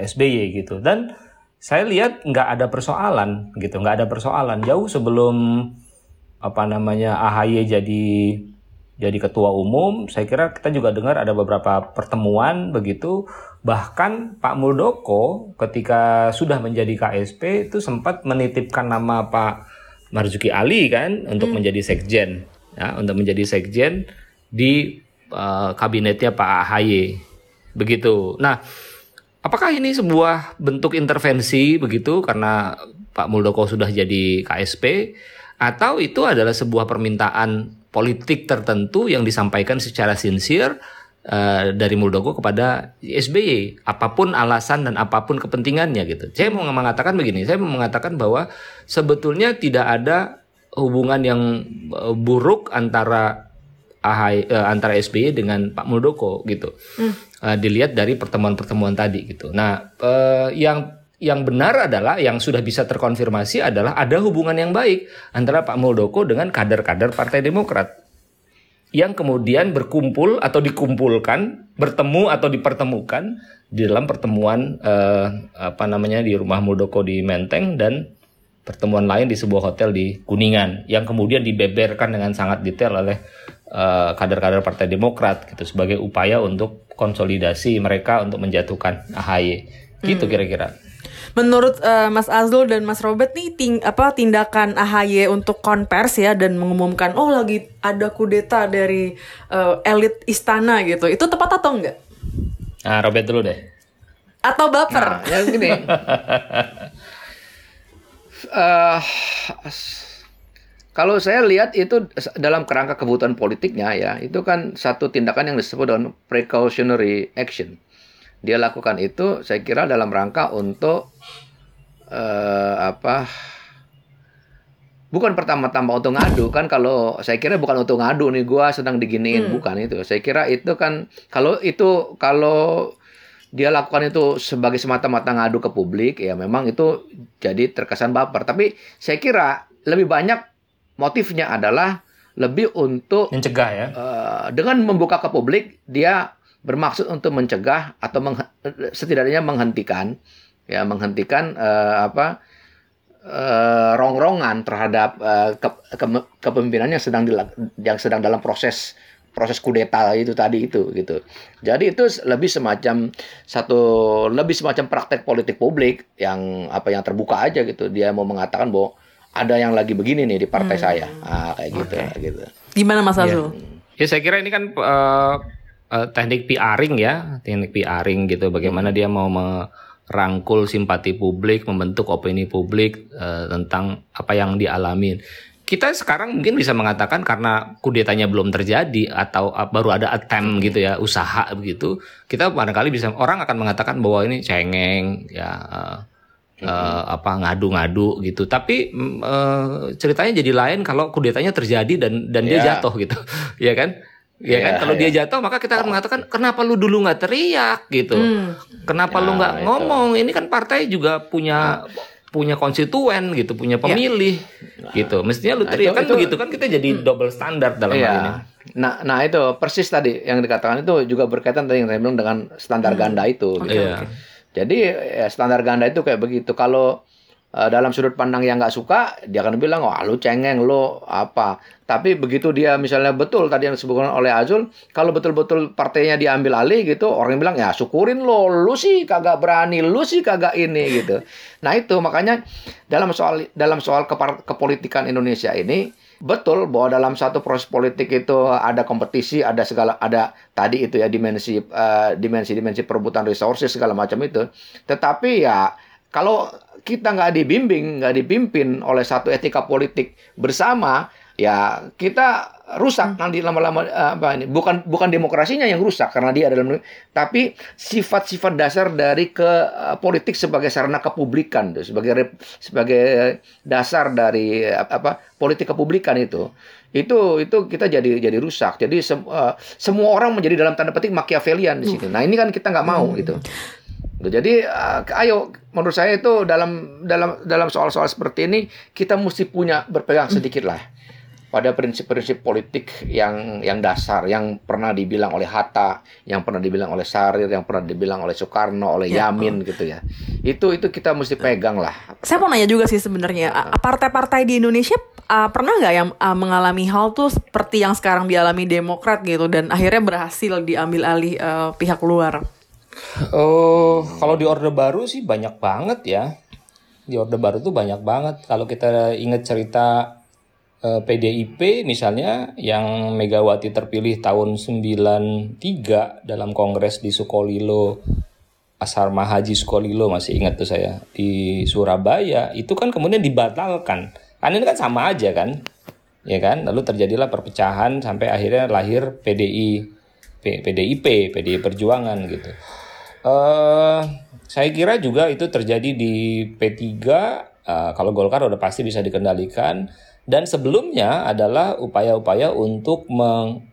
[0.00, 0.80] eh, SBY gitu.
[0.80, 1.12] Dan
[1.60, 5.68] saya lihat nggak ada persoalan gitu, nggak ada persoalan jauh sebelum
[6.44, 8.04] apa namanya AHY jadi
[8.94, 13.26] jadi ketua umum, saya kira kita juga dengar ada beberapa pertemuan begitu.
[13.66, 19.73] Bahkan Pak Muldoko ketika sudah menjadi KSP itu sempat menitipkan nama Pak
[20.14, 22.46] Marzuki Ali kan untuk menjadi sekjen,
[22.78, 24.06] ya, untuk menjadi sekjen
[24.46, 25.02] di
[25.34, 27.18] eh, kabinetnya Pak AHY.
[27.74, 28.38] Begitu.
[28.38, 28.62] Nah,
[29.42, 32.78] apakah ini sebuah bentuk intervensi begitu karena
[33.10, 35.14] Pak Muldoko sudah jadi KSP
[35.58, 40.82] atau itu adalah sebuah permintaan politik tertentu yang disampaikan secara sincere
[41.24, 46.24] eh, dari Muldoko kepada SBY apa pun alasan dan apa pun kepentingannya gitu.
[46.36, 48.52] Saya mau mengatakan begini, saya mau mengatakan bahwa
[48.84, 50.44] sebetulnya tidak ada
[50.76, 51.40] hubungan yang
[51.90, 53.54] eh, buruk antara
[54.04, 56.76] AHY, eh, antara SBY dengan Pak Muldoko gitu.
[57.44, 59.48] Eh, dilihat dari pertemuan-pertemuan tadi gitu.
[59.52, 65.08] Nah, eh, yang yang benar adalah yang sudah bisa terkonfirmasi adalah ada hubungan yang baik
[65.32, 68.03] antara Pak Muldoko dengan kader-kader Partai Demokrat
[68.94, 75.26] yang kemudian berkumpul atau dikumpulkan, bertemu atau dipertemukan di dalam pertemuan eh,
[75.58, 78.14] apa namanya di rumah Muldoko di Menteng dan
[78.62, 83.18] pertemuan lain di sebuah hotel di Kuningan yang kemudian dibeberkan dengan sangat detail oleh
[83.66, 89.66] eh, kader-kader Partai Demokrat gitu sebagai upaya untuk konsolidasi mereka untuk menjatuhkan AHY
[90.06, 90.78] gitu kira-kira.
[91.34, 96.38] Menurut eh, Mas Azul dan Mas Robert nih ting apa tindakan AHY untuk konvers ya
[96.38, 99.18] dan mengumumkan oh lagi ada kudeta dari
[99.50, 101.10] eh, elit istana gitu.
[101.10, 101.98] Itu tepat atau enggak?
[102.86, 103.58] Nah, Robert dulu deh.
[104.44, 105.04] Atau baper?
[105.04, 105.70] Nah, yang gini.
[108.44, 109.00] Eh,
[110.94, 112.06] kalau saya lihat itu
[112.38, 117.80] dalam kerangka kebutuhan politiknya ya, itu kan satu tindakan yang disebut dengan precautionary action.
[118.44, 121.16] Dia lakukan itu saya kira dalam rangka untuk
[122.12, 123.24] eh, apa?
[125.08, 129.48] Bukan pertama-tama untuk ngadu kan kalau saya kira bukan untuk ngadu nih gua sedang diginiin
[129.48, 130.04] bukan itu.
[130.04, 132.92] Saya kira itu kan kalau itu kalau
[133.54, 137.06] dia lakukan itu sebagai semata-mata ngadu ke publik ya memang itu
[137.38, 140.42] jadi terkesan baper tapi saya kira lebih banyak
[140.98, 142.02] motifnya adalah
[142.34, 143.86] lebih untuk Mencegah ya.
[143.94, 148.48] eh, dengan membuka ke publik dia bermaksud untuk mencegah atau menghe-
[148.90, 150.16] setidaknya menghentikan
[150.64, 152.40] ya menghentikan eh, apa
[153.20, 158.96] eh, rongrongan terhadap eh, ke- ke- kepemimpinannya sedang dila- yang sedang dalam proses
[159.34, 161.18] proses kudeta itu tadi itu gitu.
[161.58, 163.10] Jadi itu lebih semacam
[163.44, 163.80] satu
[164.30, 167.90] lebih semacam praktek politik publik yang apa yang terbuka aja gitu.
[167.90, 168.94] Dia mau mengatakan bahwa
[169.34, 171.10] ada yang lagi begini nih di partai saya.
[171.20, 172.42] Ah kayak gitu gitu.
[172.78, 173.50] Gimana Mas Azul?
[173.98, 175.34] Ya saya kira ini kan eh,
[175.94, 178.50] eh, teknik PRing ya, teknik PRing gitu.
[178.50, 185.22] Bagaimana dia mau merangkul simpati publik, membentuk opini publik eh, tentang apa yang dialamin.
[185.64, 190.82] Kita sekarang mungkin bisa mengatakan karena kudetanya belum terjadi atau eh, baru ada attempt gitu
[190.82, 191.96] ya, usaha begitu.
[192.26, 195.50] Kita barangkali bisa orang akan mengatakan bahwa ini cengeng ya.
[195.72, 195.96] eh,
[196.62, 199.66] eh, apa ngadu-ngadu gitu tapi eh,
[199.98, 202.64] ceritanya jadi lain kalau kudetanya terjadi dan dan dia Ya.
[202.78, 203.18] jatuh gitu
[203.66, 203.98] ya kan
[204.36, 205.14] ya kan Ya, kalau dia ya.
[205.20, 208.18] jatuh maka kita akan mengatakan kenapa lu dulu nggak teriak gitu
[208.82, 209.64] kenapa lu Ya, nggak itu.
[209.64, 211.86] ngomong ini kan partai juga punya
[212.28, 214.42] punya konstituen gitu punya pemilih
[214.90, 217.94] gitu mestinya lu Nah, teriak itu- kan itu- begitu kan kita jadi double standar dalam
[217.94, 218.34] hal ini Iya.
[218.74, 222.36] Nah, nah itu persis tadi yang dikatakan itu juga berkaitan tadi yang saya bilang dengan
[222.56, 223.60] standar ganda itu.
[223.60, 223.76] gitu.
[223.76, 224.08] Iya.
[224.50, 226.48] Jadi ya, standar ganda itu kayak begitu.
[226.54, 227.04] Kalau
[227.54, 231.62] eh, dalam sudut pandang yang nggak suka, dia akan bilang, oh lu cengeng, lu apa.
[231.84, 236.80] Tapi begitu dia misalnya betul tadi yang disebutkan oleh Azul, kalau betul-betul partainya diambil alih
[236.82, 241.20] gitu, orang bilang ya syukurin lo, lu sih kagak berani, lu sih kagak ini gitu.
[241.60, 242.40] Nah itu makanya
[242.88, 244.08] dalam soal dalam soal
[244.48, 245.92] kepolitikan Indonesia ini
[246.24, 251.12] betul bahwa dalam satu proses politik itu ada kompetisi, ada segala ada tadi itu ya
[251.12, 254.48] dimensi eh, dimensi-dimensi perebutan resources segala macam itu.
[254.88, 255.68] Tetapi ya
[256.08, 256.48] kalau
[256.84, 263.84] kita nggak dibimbing, nggak dipimpin oleh satu etika politik bersama, ya kita rusak nanti lama-lama
[263.84, 266.80] eh, apa ini bukan bukan demokrasinya yang rusak karena dia dalam
[267.12, 273.02] tapi sifat-sifat dasar dari ke eh, politik sebagai sarana kepublikan tuh sebagai sebagai
[273.66, 276.52] dasar dari eh, apa politik kepublikan itu.
[276.94, 278.78] Itu itu kita jadi jadi rusak.
[278.78, 282.54] Jadi sem- eh, semua orang menjadi dalam tanda petik Machiavellian di sini nah ini kan
[282.54, 283.34] kita nggak mau gitu
[284.30, 288.60] jadi eh, ayo menurut saya itu dalam dalam dalam soal-soal seperti ini
[288.92, 290.94] kita mesti punya berpegang sedikit lah
[291.54, 297.06] pada prinsip-prinsip politik yang yang dasar yang pernah dibilang oleh Hatta, yang pernah dibilang oleh
[297.06, 300.02] Sarir, yang pernah dibilang oleh Soekarno, oleh Ya, Yamin gitu ya.
[300.42, 301.94] Itu itu kita mesti pegang lah.
[302.26, 304.98] Saya mau nanya juga sih sebenarnya a- partai-partai di Indonesia
[305.30, 309.70] uh, pernah nggak yang uh, mengalami hal tuh seperti yang sekarang dialami Demokrat gitu dan
[309.70, 312.42] akhirnya berhasil diambil alih uh, pihak luar.
[313.34, 316.24] Oh, kalau di Orde Baru sih banyak banget ya.
[317.04, 318.46] Di Orde Baru tuh banyak banget.
[318.46, 320.18] Kalau kita ingat cerita
[320.82, 328.02] eh, PDIP misalnya yang Megawati terpilih tahun 93 dalam kongres di Sukolilo
[328.74, 334.12] Asrama Haji Sukolilo masih ingat tuh saya di Surabaya itu kan kemudian dibatalkan.
[334.42, 335.62] Kan ini kan sama aja kan.
[336.24, 336.64] Ya kan?
[336.64, 339.92] Lalu terjadilah perpecahan sampai akhirnya lahir PDI
[340.44, 342.52] PDIP, PDI Perjuangan gitu.
[343.24, 344.00] Eh
[344.44, 346.80] saya kira juga itu terjadi di P3
[347.64, 349.88] eh, kalau Golkar udah pasti bisa dikendalikan
[350.24, 353.68] dan sebelumnya adalah upaya-upaya untuk meng,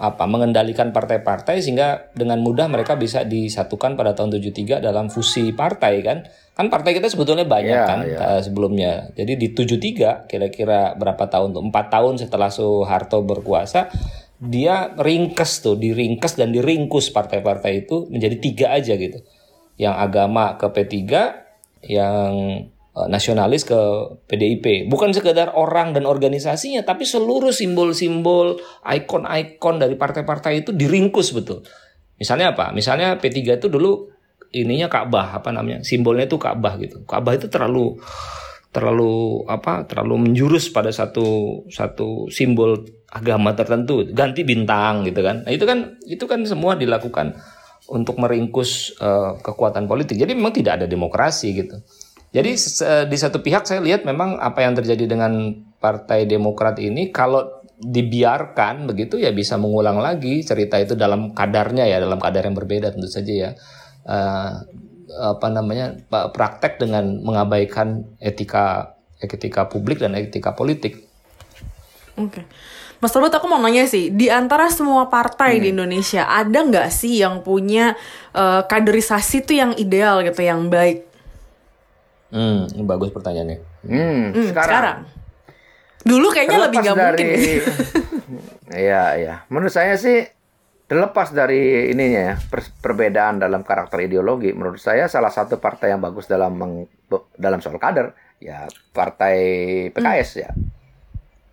[0.00, 6.00] apa mengendalikan partai-partai sehingga dengan mudah mereka bisa disatukan pada tahun 73 dalam fusi partai
[6.00, 6.24] kan.
[6.56, 8.18] Kan partai kita sebetulnya banyak Iya, kan iya.
[8.38, 9.12] eh, sebelumnya.
[9.12, 11.62] Jadi di 73 kira-kira berapa tahun tuh?
[11.68, 13.92] 4 tahun setelah Soeharto berkuasa
[14.44, 19.24] dia ringkes tuh, diringkes dan diringkus partai-partai itu menjadi tiga aja gitu.
[19.80, 20.94] Yang agama ke P3,
[21.88, 22.32] yang
[22.70, 23.80] eh, nasionalis ke
[24.28, 24.86] PDIP.
[24.86, 31.64] Bukan sekedar orang dan organisasinya, tapi seluruh simbol-simbol, ikon-ikon dari partai-partai itu diringkus betul.
[32.20, 32.70] Misalnya apa?
[32.70, 34.14] Misalnya P3 itu dulu
[34.54, 35.82] ininya Ka'bah apa namanya?
[35.82, 37.02] Simbolnya itu Ka'bah gitu.
[37.02, 37.98] Ka'bah itu terlalu
[38.74, 39.86] terlalu apa?
[39.86, 44.02] Terlalu menjurus pada satu satu simbol agama tertentu.
[44.10, 45.46] Ganti bintang gitu kan.
[45.46, 47.38] Nah, itu kan itu kan semua dilakukan
[47.86, 50.18] untuk meringkus eh, kekuatan politik.
[50.18, 51.78] Jadi memang tidak ada demokrasi gitu.
[52.34, 52.50] Jadi
[53.06, 58.90] di satu pihak saya lihat memang apa yang terjadi dengan Partai Demokrat ini kalau dibiarkan
[58.90, 63.06] begitu ya bisa mengulang lagi cerita itu dalam kadarnya ya dalam kadar yang berbeda tentu
[63.06, 63.50] saja ya
[64.04, 64.52] Eh,
[65.10, 71.04] apa namanya praktek dengan mengabaikan etika etika publik dan etika politik.
[72.14, 72.44] Oke.
[73.02, 77.20] Mas Robert aku mau nanya sih, di antara semua partai di Indonesia ada nggak sih
[77.20, 77.92] yang punya
[78.32, 81.04] eh, kaderisasi tuh yang ideal gitu, yang baik?
[82.32, 83.58] Hmm, bagus pertanyaannya.
[83.84, 85.04] Hmm, Hmm, sekarang,
[86.04, 87.26] Dulu kayaknya lebih terlepas nggak mungkin.
[87.28, 87.52] dari
[88.88, 89.34] Iya, iya.
[89.52, 90.24] Menurut saya sih
[90.84, 96.00] terlepas dari ininya ya, per- perbedaan dalam karakter ideologi, menurut saya salah satu partai yang
[96.04, 96.88] bagus dalam meng-
[97.34, 99.36] dalam soal kader ya partai
[99.90, 100.50] PKS ya.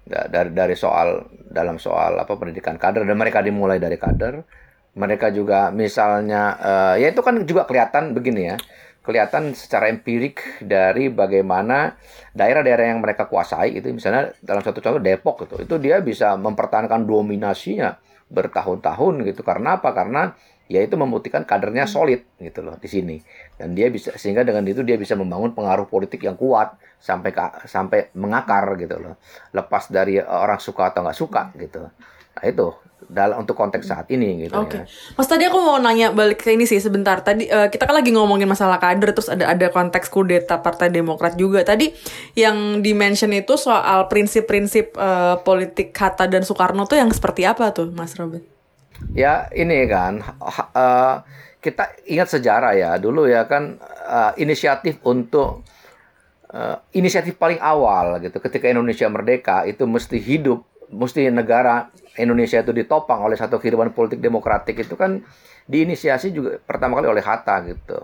[0.04, 4.44] Da- Dari dari soal dalam soal apa pendidikan kader dan mereka dimulai dari kader.
[4.92, 8.58] Mereka juga misalnya eh, ya itu kan juga kelihatan begini ya.
[9.02, 11.96] Kelihatan secara empirik dari bagaimana
[12.38, 15.56] daerah-daerah yang mereka kuasai itu misalnya dalam satu contoh Depok gitu.
[15.64, 19.44] Itu dia bisa mempertahankan dominasinya bertahun-tahun gitu.
[19.44, 19.92] Karena apa?
[19.92, 20.32] Karena
[20.72, 23.18] ya itu membuktikan kadernya solid gitu loh di sini.
[23.60, 27.68] Dan dia bisa sehingga dengan itu dia bisa membangun pengaruh politik yang kuat sampai ka-
[27.68, 29.20] sampai mengakar gitu loh.
[29.52, 31.92] Lepas dari orang suka atau nggak suka gitu.
[32.38, 32.68] Nah itu
[33.12, 34.84] dalam untuk konteks saat ini gitu Oke, ya.
[35.20, 37.20] Mas tadi aku mau nanya balik ke ini sih sebentar.
[37.20, 41.36] Tadi eh, kita kan lagi ngomongin masalah kader, terus ada ada konteks kudeta Partai Demokrat
[41.36, 41.60] juga.
[41.68, 41.92] Tadi
[42.40, 47.92] yang dimention itu soal prinsip-prinsip eh, politik Hatta dan Soekarno tuh yang seperti apa tuh,
[47.92, 48.48] Mas Robert?
[49.12, 50.24] Ya ini kan
[50.72, 51.16] eh,
[51.62, 53.76] kita ingat sejarah ya dulu ya kan
[54.08, 55.68] eh, inisiatif untuk
[56.48, 62.76] eh, inisiatif paling awal gitu ketika Indonesia merdeka itu mesti hidup mesti negara Indonesia itu
[62.76, 65.24] ditopang oleh satu kehidupan politik demokratik itu kan
[65.70, 68.04] diinisiasi juga pertama kali oleh Hatta gitu.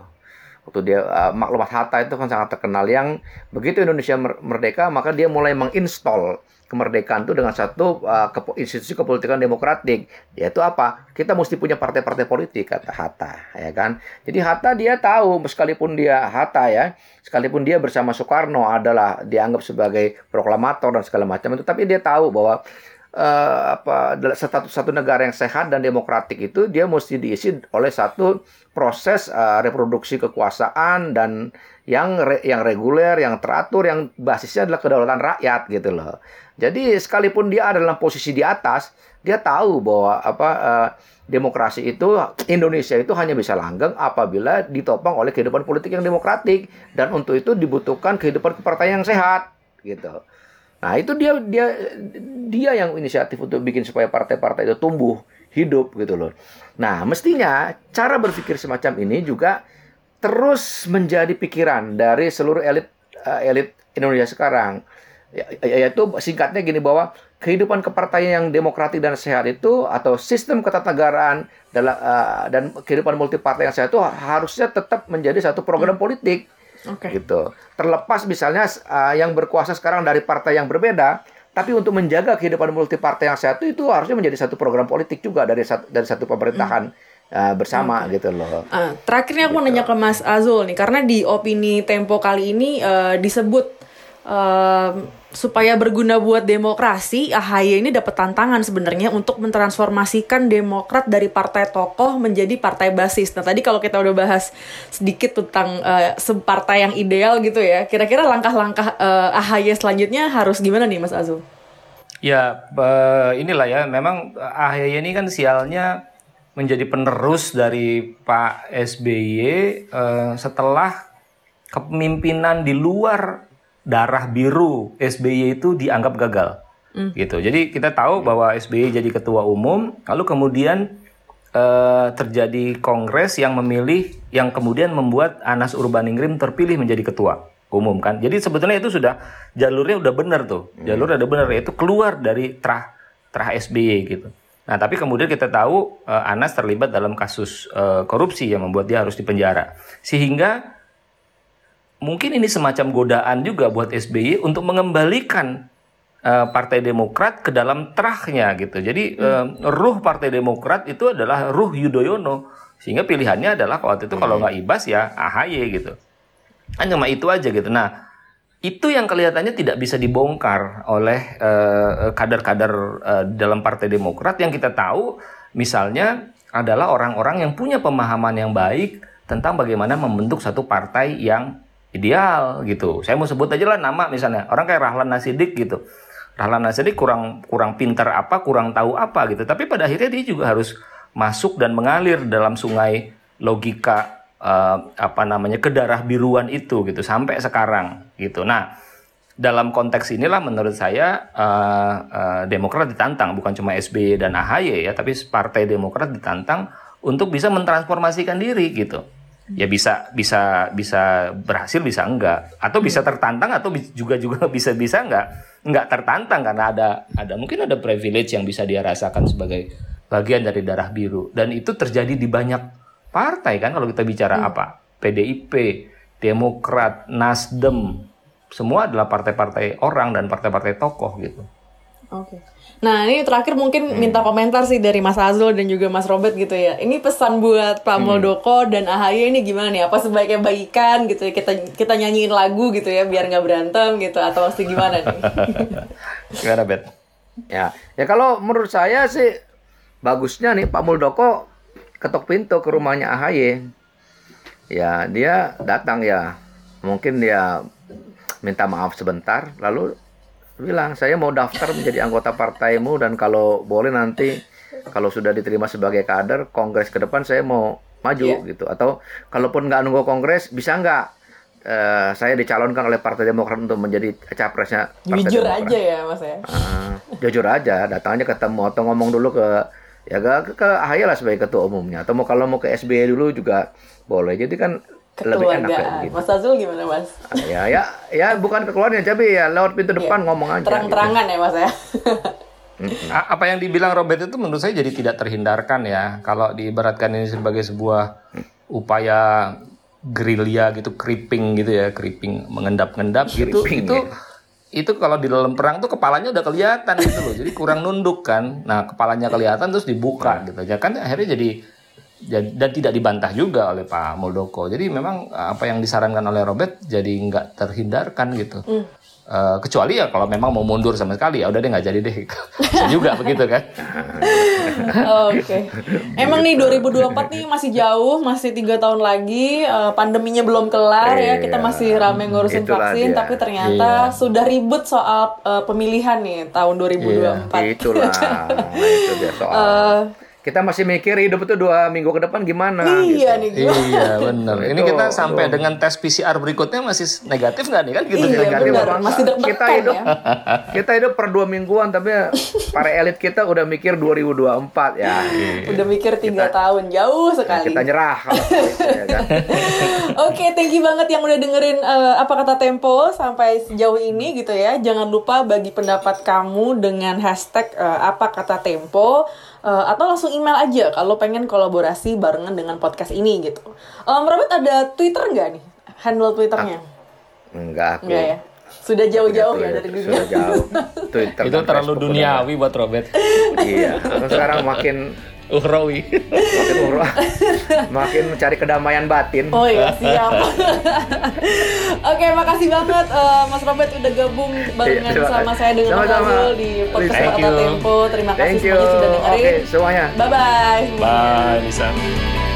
[0.67, 2.88] Waktu dia uh, maklumat Hatta itu kan sangat terkenal.
[2.88, 8.28] Yang begitu Indonesia mer- merdeka maka dia mulai menginstall kemerdekaan itu dengan satu uh,
[8.60, 10.12] institusi kepolitikan demokratik.
[10.36, 11.08] Yaitu apa?
[11.15, 14.04] Kita mesti punya partai-partai politik kata Hatta ya kan?
[14.28, 20.20] Jadi Hatta dia tahu sekalipun dia Hatta ya sekalipun dia bersama Soekarno adalah dianggap sebagai
[20.32, 22.63] proklamator dan segala macam itu tapi dia tahu bahwa
[23.17, 28.45] eh, apa satu satu negara yang sehat dan demokratik itu dia mesti diisi oleh satu
[28.77, 31.49] proses eh, reproduksi kekuasaan dan
[31.89, 36.21] yang re- yang reguler, yang teratur, yang basisnya adalah kedaulatan rakyat gitu loh.
[36.60, 38.91] Jadi sekalipun dia ada dalam posisi di atas,
[39.25, 40.89] dia tahu bahwa apa eh,
[41.27, 42.15] demokrasi itu
[42.47, 47.51] Indonesia itu hanya bisa langgeng apabila ditopang oleh kehidupan politik yang demokratik dan untuk itu
[47.51, 49.51] dibutuhkan kehidupan kepartaian yang sehat
[49.84, 50.23] gitu.
[50.77, 51.65] Nah, itu dia dia
[52.47, 55.19] dia yang inisiatif untuk bikin supaya partai-partai itu tumbuh,
[55.51, 56.31] hidup gitu loh.
[56.77, 59.65] Nah, mestinya cara berpikir semacam ini juga
[60.21, 62.89] terus menjadi pikiran dari seluruh elit
[63.25, 64.85] eh, elit Indonesia sekarang.
[65.33, 67.11] Ya- Yaitu singkatnya gini bahwa
[67.41, 73.65] kehidupan kepartaian yang demokratik dan sehat itu atau sistem ketatanegaraan dalam eh, dan kehidupan multipartai
[73.69, 76.45] yang sehat itu harusnya tetap menjadi satu program politik
[76.93, 77.12] Oke.
[77.12, 77.52] gitu.
[77.76, 81.23] Terlepas misalnya uh, yang berkuasa sekarang dari partai yang berbeda,
[81.58, 85.65] tapi untuk menjaga kehidupan multipartai yang sehat itu, harusnya menjadi satu program politik juga dari
[85.65, 86.93] satu dari satu pemerintahan
[87.34, 88.62] uh, bersama gitu loh.
[88.69, 92.78] Ah, terakhirnya aku mau nanya ke Mas Azul nih, karena di opini Tempo kali ini
[92.78, 93.65] eh, disebut
[94.28, 101.69] em, supaya berguna buat demokrasi, AHY ini dapat tantangan sebenarnya untuk mentransformasikan Demokrat dari partai
[101.69, 103.38] tokoh menjadi partai basis.
[103.38, 104.50] Nah tadi kalau kita udah bahas
[104.89, 110.89] sedikit tentang eh, partai yang ideal gitu ya, kira-kira langkah-langkah eh, AHY selanjutnya harus gimana
[110.89, 111.45] nih Mas Azul?
[112.17, 113.82] Ya, eh, inilah ya.
[113.86, 116.10] Memang AHY ini kan sialnya
[116.58, 119.38] menjadi penerus dari Pak SBY
[119.86, 121.06] eh, setelah
[121.69, 123.46] kepemimpinan di luar
[123.88, 126.50] darah biru SBY itu dianggap gagal.
[127.13, 127.38] Gitu.
[127.39, 130.97] Jadi kita tahu bahwa SBY jadi ketua umum, lalu kemudian
[131.54, 138.17] eh, terjadi kongres yang memilih yang kemudian membuat Anas Urbaningrum terpilih menjadi ketua umum kan.
[138.17, 139.21] Jadi sebetulnya itu sudah
[139.54, 140.73] jalurnya udah benar tuh.
[140.84, 142.97] Jalurnya udah benar yaitu keluar dari trah
[143.30, 144.28] trah SBY gitu.
[144.67, 149.06] Nah, tapi kemudian kita tahu eh, Anas terlibat dalam kasus eh, korupsi yang membuat dia
[149.06, 149.78] harus dipenjara.
[150.02, 150.76] Sehingga
[151.97, 155.69] mungkin ini semacam godaan juga buat SBY untuk mengembalikan
[156.21, 158.77] eh, Partai Demokrat ke dalam terahnya gitu.
[158.81, 162.49] Jadi eh, ruh Partai Demokrat itu adalah ruh Yudhoyono.
[162.77, 165.97] Sehingga pilihannya adalah waktu itu kalau nggak Ibas ya AHY gitu.
[166.77, 167.73] Kan cuma itu aja gitu.
[167.73, 168.07] Nah,
[168.62, 174.73] itu yang kelihatannya tidak bisa dibongkar oleh eh, kader-kader eh, dalam Partai Demokrat yang kita
[174.73, 175.21] tahu
[175.53, 181.60] misalnya adalah orang-orang yang punya pemahaman yang baik tentang bagaimana membentuk satu partai yang
[181.95, 183.02] ideal gitu.
[183.06, 185.88] Saya mau sebut aja lah nama misalnya orang kayak Rahlan Nasidik gitu.
[186.38, 189.47] Rahlan Nasidik kurang kurang pintar apa, kurang tahu apa gitu.
[189.47, 190.76] Tapi pada akhirnya dia juga harus
[191.17, 198.13] masuk dan mengalir dalam sungai logika eh, apa namanya kedarah biruan itu gitu sampai sekarang
[198.21, 198.45] gitu.
[198.45, 198.78] Nah,
[199.38, 204.93] dalam konteks inilah menurut saya eh, eh, Demokrat ditantang bukan cuma SBY dan AHY ya,
[204.93, 206.69] tapi Partai Demokrat ditantang
[207.02, 209.06] untuk bisa mentransformasikan diri gitu.
[209.55, 212.51] Ya bisa bisa bisa berhasil bisa enggak.
[212.60, 215.25] Atau bisa tertantang atau juga juga bisa bisa enggak.
[215.63, 219.71] Enggak tertantang karena ada ada mungkin ada privilege yang bisa dia rasakan sebagai
[220.12, 221.31] bagian dari darah biru.
[221.31, 222.62] Dan itu terjadi di banyak
[223.12, 224.83] partai kan kalau kita bicara apa?
[224.99, 225.53] PDIP,
[226.19, 228.03] Demokrat, Nasdem.
[228.51, 231.43] Semua adalah partai-partai orang dan partai-partai tokoh gitu.
[232.08, 232.39] Oke.
[232.80, 236.56] Nah ini terakhir mungkin minta komentar sih dari Mas Azul dan juga Mas Robert gitu
[236.56, 236.80] ya.
[236.80, 239.91] Ini pesan buat Pak Muldoko dan AHY ini gimana nih?
[239.91, 241.36] Apa sebaiknya baikan gitu ya?
[241.36, 245.20] Kita kita nyanyiin lagu gitu ya biar nggak berantem gitu atau mesti gimana nih?
[246.43, 246.88] Gimana Bet?
[247.52, 249.36] Ya, ya kalau menurut saya sih
[250.00, 251.50] bagusnya nih Pak Muldoko
[252.00, 253.67] ketok pintu ke rumahnya AHY.
[254.72, 256.39] Ya, dia datang ya.
[256.86, 257.67] Mungkin dia
[258.39, 259.97] minta maaf sebentar lalu
[260.60, 264.41] bilang saya mau daftar menjadi anggota partaimu dan kalau boleh nanti
[264.88, 268.47] kalau sudah diterima sebagai kader kongres ke depan saya mau maju Iya.
[268.47, 268.97] gitu atau
[269.28, 271.03] kalaupun nggak nunggu kongres bisa nggak
[271.64, 275.66] eh, saya dicalonkan oleh Partai Demokrat untuk menjadi capresnya Partai Jujur Demokrat.
[275.66, 276.38] aja ya Mas ya.
[276.43, 279.47] Ah, jujur aja, datang aja ketemu atau ngomong dulu ke
[280.08, 283.30] ya ke, ke AHY lah sebagai ketua umumnya atau mau kalau mau ke SBY dulu
[283.32, 284.34] juga boleh.
[284.36, 284.80] Jadi kan
[285.20, 285.93] lebih enak kayak Kekeluargaan.
[285.99, 286.13] begitu.
[286.13, 287.07] Mas Azul gimana Mas?
[287.26, 290.59] Ah, Ya ya ya bukan kekeluargaan tapi ya lewat pintu depan ngomong aja.
[290.59, 290.70] gitu.
[290.70, 291.70] Terang-terangan ya Mas ya.
[293.09, 296.22] Apa yang dibilang Robert itu menurut saya jadi tidak terhindarkan ya.
[296.22, 298.30] Kalau diibaratkan ini sebagai sebuah
[298.68, 299.53] upaya
[300.03, 303.65] gerilya gitu, creeping gitu ya, creeping mengendap-endap gitu.
[303.65, 304.13] Creeping, itu ya.
[304.78, 307.34] itu kalau di dalam perang tuh kepalanya udah kelihatan gitu loh.
[307.34, 308.61] Jadi kurang nunduk kan.
[308.61, 310.61] Nah, kepalanya kelihatan terus dibuka gitu.
[310.61, 311.65] Ya kan akhirnya jadi
[312.20, 314.65] dan tidak dibantah juga oleh Pak Muldoko.
[314.65, 318.59] Jadi memang apa yang disarankan oleh Robert jadi nggak terhindarkan gitu.
[319.28, 322.15] Eh, kecuali ya kalau memang mau mundur sama sekali ya udah deh nggak jadi deh.
[322.63, 323.59] Bisa juga begitu kan.
[325.28, 325.68] Oke.
[326.15, 329.68] Emang nih 2024 nih masih jauh, masih tiga tahun lagi.
[329.68, 331.36] eh, pandeminya belum kelar ya.
[331.38, 331.65] Kita Iya.
[331.65, 333.18] masih rame ngurusin Itulah vaksin, dia.
[333.20, 337.76] tapi ternyata sudah ribut soal eh, pemilihan nih tahun 2024.
[337.76, 338.13] Itulah,
[338.80, 340.15] itu dia soal.
[340.48, 342.88] Kita masih mikir hidup itu dua minggu ke depan gimana.
[343.04, 343.43] Iya gitu.
[343.43, 343.74] nih gue.
[343.91, 344.56] iya benar.
[344.64, 348.39] Ini kita sampai dengan tes PCR berikutnya masih negatif nggak nih kan gitu Iya?
[348.48, 348.88] Negatif benar.
[348.88, 349.04] bangsa.
[349.04, 350.04] Masih deg-degan kita hidup, ya.
[350.80, 352.32] kita hidup per dua mingguan, tapi
[352.72, 355.16] para elit kita udah mikir 2024 ya.
[355.68, 357.68] Udah mikir tiga tahun jauh sekali.
[357.68, 359.24] Kita nyerah kalau itu, ya kan.
[360.32, 364.56] Oke, thank you banget yang udah dengerin eh, apa kata Tempo sampai sejauh ini gitu
[364.56, 364.80] ya.
[364.80, 369.28] Jangan lupa bagi pendapat kamu dengan hashtag eh, apa kata Tempo
[369.68, 373.61] eh, atau langsung email aja kalau pengen kolaborasi barengan dengan podcast ini gitu.
[374.07, 375.63] Om Robert ada Twitter nggak nih?
[375.97, 376.80] Handle Twitternya?
[377.51, 378.09] Enggak aku.
[378.09, 378.38] Enggak ya.
[378.68, 380.05] Sudah jauh-jauh ya dari dunia.
[380.07, 380.65] Sudah jauh.
[381.13, 383.07] Twitter Itu dan terlalu duniawi buat Robert.
[383.59, 383.99] Iya.
[383.99, 385.18] Aku sekarang makin
[385.48, 386.04] Uhrawi.
[386.28, 387.08] makin umroh,
[387.89, 389.48] makin mencari kedamaian batin.
[389.50, 390.32] Oh iya, siap.
[392.12, 395.58] Oke, makasih banget eh, Mas Robert udah gabung barengan Iya, terima sama kasih.
[395.58, 396.12] saya dengan Mas.
[396.12, 397.58] Azul di podcast Thank Kata.
[397.58, 397.95] Tempo.
[398.10, 398.76] Terima kasih Thank you.
[398.76, 399.38] semuanya sudah dengerin.
[399.38, 400.06] Oke, semuanya.
[400.14, 400.86] Bye bye.
[400.98, 402.47] Bye, bisa.